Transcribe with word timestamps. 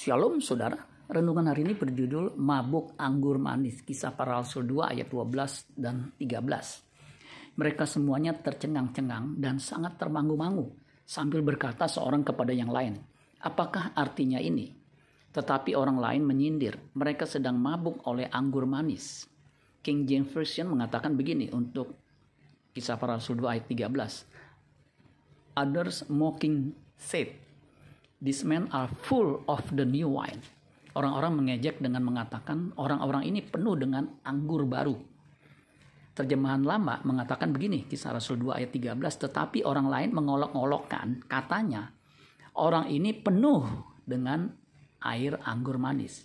Shalom 0.00 0.40
saudara, 0.40 0.80
renungan 1.12 1.52
hari 1.52 1.60
ini 1.60 1.76
berjudul 1.76 2.32
Mabuk 2.40 2.96
Anggur 2.96 3.36
Manis, 3.36 3.84
kisah 3.84 4.16
para 4.16 4.40
rasul 4.40 4.64
2 4.64 4.96
ayat 4.96 5.12
12 5.12 5.76
dan 5.76 6.16
13. 6.16 6.40
Mereka 7.60 7.84
semuanya 7.84 8.32
tercengang-cengang 8.32 9.36
dan 9.36 9.60
sangat 9.60 10.00
termangu-mangu 10.00 10.72
sambil 11.04 11.44
berkata 11.44 11.84
seorang 11.84 12.24
kepada 12.24 12.48
yang 12.48 12.72
lain, 12.72 12.96
apakah 13.44 13.92
artinya 13.92 14.40
ini? 14.40 14.72
Tetapi 15.36 15.76
orang 15.76 16.00
lain 16.00 16.24
menyindir, 16.24 16.80
mereka 16.96 17.28
sedang 17.28 17.60
mabuk 17.60 18.00
oleh 18.08 18.24
anggur 18.32 18.64
manis. 18.64 19.28
King 19.84 20.08
James 20.08 20.32
Version 20.32 20.72
mengatakan 20.72 21.12
begini 21.12 21.52
untuk 21.52 21.92
kisah 22.72 22.96
para 22.96 23.20
rasul 23.20 23.36
2 23.36 23.52
ayat 23.52 23.68
13. 23.68 25.60
Others 25.60 26.08
mocking 26.08 26.72
said, 26.96 27.49
These 28.20 28.44
men 28.44 28.68
are 28.68 28.92
full 29.08 29.40
of 29.48 29.64
the 29.72 29.88
new 29.88 30.12
wine. 30.12 30.44
Orang-orang 30.92 31.40
mengejek 31.40 31.80
dengan 31.80 32.04
mengatakan 32.04 32.76
orang-orang 32.76 33.24
ini 33.24 33.40
penuh 33.40 33.80
dengan 33.80 34.20
anggur 34.28 34.68
baru. 34.68 34.92
Terjemahan 36.12 36.60
lama 36.60 37.00
mengatakan 37.00 37.48
begini, 37.48 37.88
kisah 37.88 38.12
Rasul 38.12 38.36
2 38.44 38.60
ayat 38.60 38.70
13, 38.76 39.00
tetapi 39.24 39.64
orang 39.64 39.88
lain 39.88 40.10
mengolok-olokkan 40.12 41.24
katanya, 41.24 41.96
orang 42.60 42.92
ini 42.92 43.16
penuh 43.16 43.64
dengan 44.04 44.52
air 45.00 45.40
anggur 45.40 45.80
manis. 45.80 46.20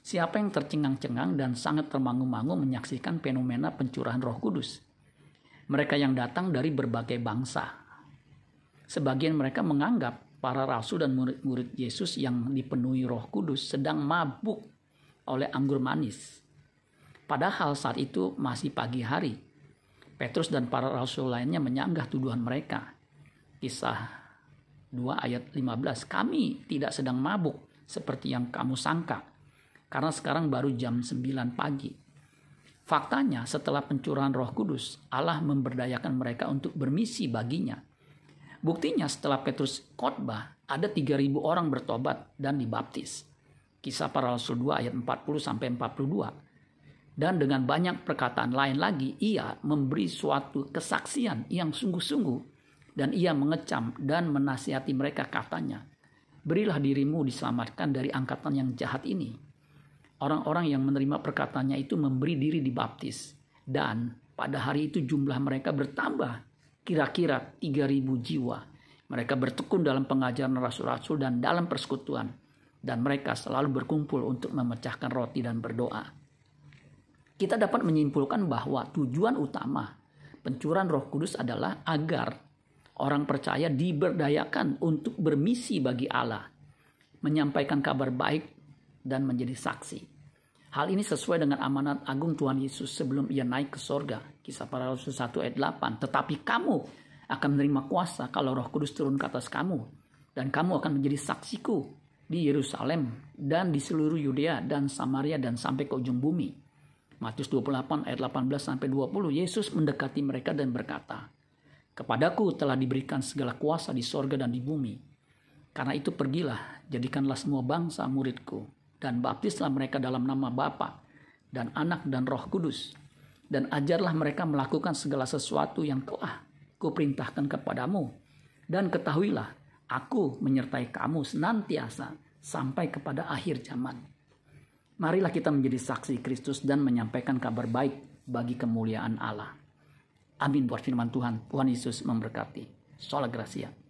Siapa 0.00 0.40
yang 0.40 0.48
tercengang-cengang 0.48 1.36
dan 1.36 1.52
sangat 1.52 1.92
termangu-mangu 1.92 2.56
menyaksikan 2.56 3.20
fenomena 3.20 3.76
pencurahan 3.76 4.24
roh 4.24 4.40
kudus? 4.40 4.80
Mereka 5.68 6.00
yang 6.00 6.16
datang 6.16 6.48
dari 6.48 6.72
berbagai 6.72 7.20
bangsa. 7.20 7.72
Sebagian 8.88 9.36
mereka 9.36 9.60
menganggap 9.60 10.23
para 10.44 10.68
rasul 10.68 11.00
dan 11.00 11.16
murid-murid 11.16 11.72
Yesus 11.72 12.20
yang 12.20 12.52
dipenuhi 12.52 13.08
Roh 13.08 13.32
Kudus 13.32 13.64
sedang 13.64 14.04
mabuk 14.04 14.60
oleh 15.32 15.48
anggur 15.48 15.80
manis. 15.80 16.44
Padahal 17.24 17.72
saat 17.72 17.96
itu 17.96 18.36
masih 18.36 18.68
pagi 18.68 19.00
hari. 19.00 19.32
Petrus 20.20 20.52
dan 20.52 20.68
para 20.68 20.92
rasul 20.92 21.32
lainnya 21.32 21.64
menyanggah 21.64 22.12
tuduhan 22.12 22.44
mereka. 22.44 22.92
Kisah 23.56 24.04
2 24.92 25.16
ayat 25.16 25.48
15. 25.56 26.12
Kami 26.12 26.68
tidak 26.68 26.92
sedang 26.92 27.16
mabuk 27.16 27.64
seperti 27.88 28.36
yang 28.36 28.52
kamu 28.52 28.76
sangka. 28.76 29.24
Karena 29.88 30.12
sekarang 30.12 30.52
baru 30.52 30.76
jam 30.76 31.00
9 31.00 31.56
pagi. 31.56 31.88
Faktanya 32.84 33.48
setelah 33.48 33.80
pencurahan 33.80 34.36
roh 34.36 34.52
kudus, 34.52 35.00
Allah 35.08 35.40
memberdayakan 35.40 36.12
mereka 36.20 36.52
untuk 36.52 36.76
bermisi 36.76 37.32
baginya 37.32 37.80
Buktinya 38.64 39.04
setelah 39.04 39.44
Petrus 39.44 39.84
khotbah, 39.92 40.56
ada 40.64 40.88
3000 40.88 41.36
orang 41.36 41.68
bertobat 41.68 42.32
dan 42.40 42.56
dibaptis. 42.56 43.28
Kisah 43.84 44.08
para 44.08 44.32
Rasul 44.32 44.56
2 44.56 44.80
ayat 44.80 44.96
40 44.96 45.04
sampai 45.36 45.68
42. 45.76 46.32
Dan 47.12 47.36
dengan 47.36 47.68
banyak 47.68 48.08
perkataan 48.08 48.56
lain 48.56 48.80
lagi, 48.80 49.20
ia 49.20 49.52
memberi 49.68 50.08
suatu 50.08 50.72
kesaksian 50.72 51.52
yang 51.52 51.76
sungguh-sungguh 51.76 52.40
dan 52.96 53.12
ia 53.12 53.36
mengecam 53.36 53.92
dan 54.00 54.32
menasihati 54.32 54.96
mereka 54.96 55.28
katanya, 55.28 55.84
berilah 56.40 56.80
dirimu 56.80 57.20
diselamatkan 57.20 57.92
dari 57.92 58.08
angkatan 58.08 58.54
yang 58.56 58.68
jahat 58.72 59.04
ini. 59.04 59.36
Orang-orang 60.24 60.72
yang 60.72 60.80
menerima 60.80 61.20
perkataannya 61.20 61.76
itu 61.76 62.00
memberi 62.00 62.40
diri 62.40 62.64
dibaptis 62.64 63.36
dan 63.60 64.08
pada 64.32 64.56
hari 64.64 64.88
itu 64.88 65.04
jumlah 65.04 65.36
mereka 65.36 65.68
bertambah 65.76 66.53
kira-kira 66.84 67.40
3.000 67.58 68.04
jiwa. 68.20 68.58
Mereka 69.08 69.34
bertekun 69.40 69.80
dalam 69.80 70.04
pengajaran 70.04 70.54
rasul-rasul 70.60 71.16
dan 71.16 71.40
dalam 71.40 71.64
persekutuan. 71.64 72.28
Dan 72.84 73.00
mereka 73.00 73.32
selalu 73.32 73.80
berkumpul 73.80 74.20
untuk 74.20 74.52
memecahkan 74.52 75.08
roti 75.08 75.40
dan 75.40 75.64
berdoa. 75.64 76.04
Kita 77.34 77.56
dapat 77.56 77.80
menyimpulkan 77.80 78.44
bahwa 78.44 78.84
tujuan 78.92 79.40
utama 79.40 79.88
pencurahan 80.44 80.86
roh 80.86 81.08
kudus 81.08 81.40
adalah 81.40 81.80
agar 81.88 82.36
orang 83.00 83.24
percaya 83.24 83.72
diberdayakan 83.72 84.78
untuk 84.84 85.16
bermisi 85.16 85.80
bagi 85.80 86.04
Allah. 86.06 86.44
Menyampaikan 87.24 87.80
kabar 87.80 88.12
baik 88.12 88.44
dan 89.00 89.24
menjadi 89.24 89.56
saksi. 89.56 90.13
Hal 90.74 90.90
ini 90.90 91.06
sesuai 91.06 91.46
dengan 91.46 91.62
amanat 91.62 92.02
agung 92.02 92.34
Tuhan 92.34 92.58
Yesus 92.58 92.90
sebelum 92.90 93.30
ia 93.30 93.46
naik 93.46 93.78
ke 93.78 93.78
sorga. 93.78 94.18
Kisah 94.42 94.66
para 94.66 94.90
Rasul 94.90 95.14
1 95.14 95.30
ayat 95.38 95.54
8. 95.54 96.02
Tetapi 96.02 96.42
kamu 96.42 96.76
akan 97.30 97.48
menerima 97.54 97.86
kuasa 97.86 98.26
kalau 98.34 98.58
roh 98.58 98.66
kudus 98.74 98.90
turun 98.90 99.14
ke 99.14 99.22
atas 99.22 99.46
kamu. 99.46 99.78
Dan 100.34 100.50
kamu 100.50 100.82
akan 100.82 100.98
menjadi 100.98 101.30
saksiku 101.30 101.78
di 102.26 102.50
Yerusalem 102.50 103.06
dan 103.38 103.70
di 103.70 103.78
seluruh 103.78 104.18
Yudea 104.18 104.66
dan 104.66 104.90
Samaria 104.90 105.38
dan 105.38 105.54
sampai 105.54 105.86
ke 105.86 105.94
ujung 105.94 106.18
bumi. 106.18 106.50
Matius 107.22 107.46
28 107.54 108.10
ayat 108.10 108.18
18 108.18 108.58
sampai 108.58 108.90
20 108.90 109.30
Yesus 109.30 109.70
mendekati 109.70 110.26
mereka 110.26 110.50
dan 110.58 110.74
berkata, 110.74 111.30
Kepadaku 111.94 112.50
telah 112.58 112.74
diberikan 112.74 113.22
segala 113.22 113.54
kuasa 113.54 113.94
di 113.94 114.02
sorga 114.02 114.42
dan 114.42 114.50
di 114.50 114.58
bumi. 114.58 114.98
Karena 115.70 115.94
itu 115.94 116.10
pergilah, 116.10 116.82
jadikanlah 116.90 117.38
semua 117.38 117.62
bangsa 117.62 118.02
muridku 118.10 118.83
dan 119.04 119.20
baptislah 119.20 119.68
mereka 119.68 120.00
dalam 120.00 120.24
nama 120.24 120.48
Bapa 120.48 121.04
dan 121.52 121.68
Anak 121.76 122.08
dan 122.08 122.24
Roh 122.24 122.48
Kudus 122.48 122.96
dan 123.44 123.68
ajarlah 123.68 124.16
mereka 124.16 124.48
melakukan 124.48 124.96
segala 124.96 125.28
sesuatu 125.28 125.84
yang 125.84 126.00
telah 126.08 126.40
kuperintahkan 126.80 127.44
kepadamu 127.44 128.08
dan 128.64 128.88
ketahuilah 128.88 129.52
aku 129.92 130.40
menyertai 130.40 130.88
kamu 130.88 131.20
senantiasa 131.20 132.16
sampai 132.40 132.88
kepada 132.88 133.28
akhir 133.28 133.60
zaman. 133.60 134.00
Marilah 134.96 135.28
kita 135.28 135.52
menjadi 135.52 135.76
saksi 135.76 136.24
Kristus 136.24 136.64
dan 136.64 136.80
menyampaikan 136.80 137.36
kabar 137.36 137.68
baik 137.68 138.24
bagi 138.24 138.56
kemuliaan 138.56 139.20
Allah. 139.20 139.52
Amin 140.40 140.64
buat 140.64 140.80
firman 140.80 141.12
Tuhan. 141.12 141.50
Tuhan 141.50 141.68
Yesus 141.68 142.06
memberkati. 142.06 142.96
Sola 142.96 143.28
Gracia. 143.28 143.83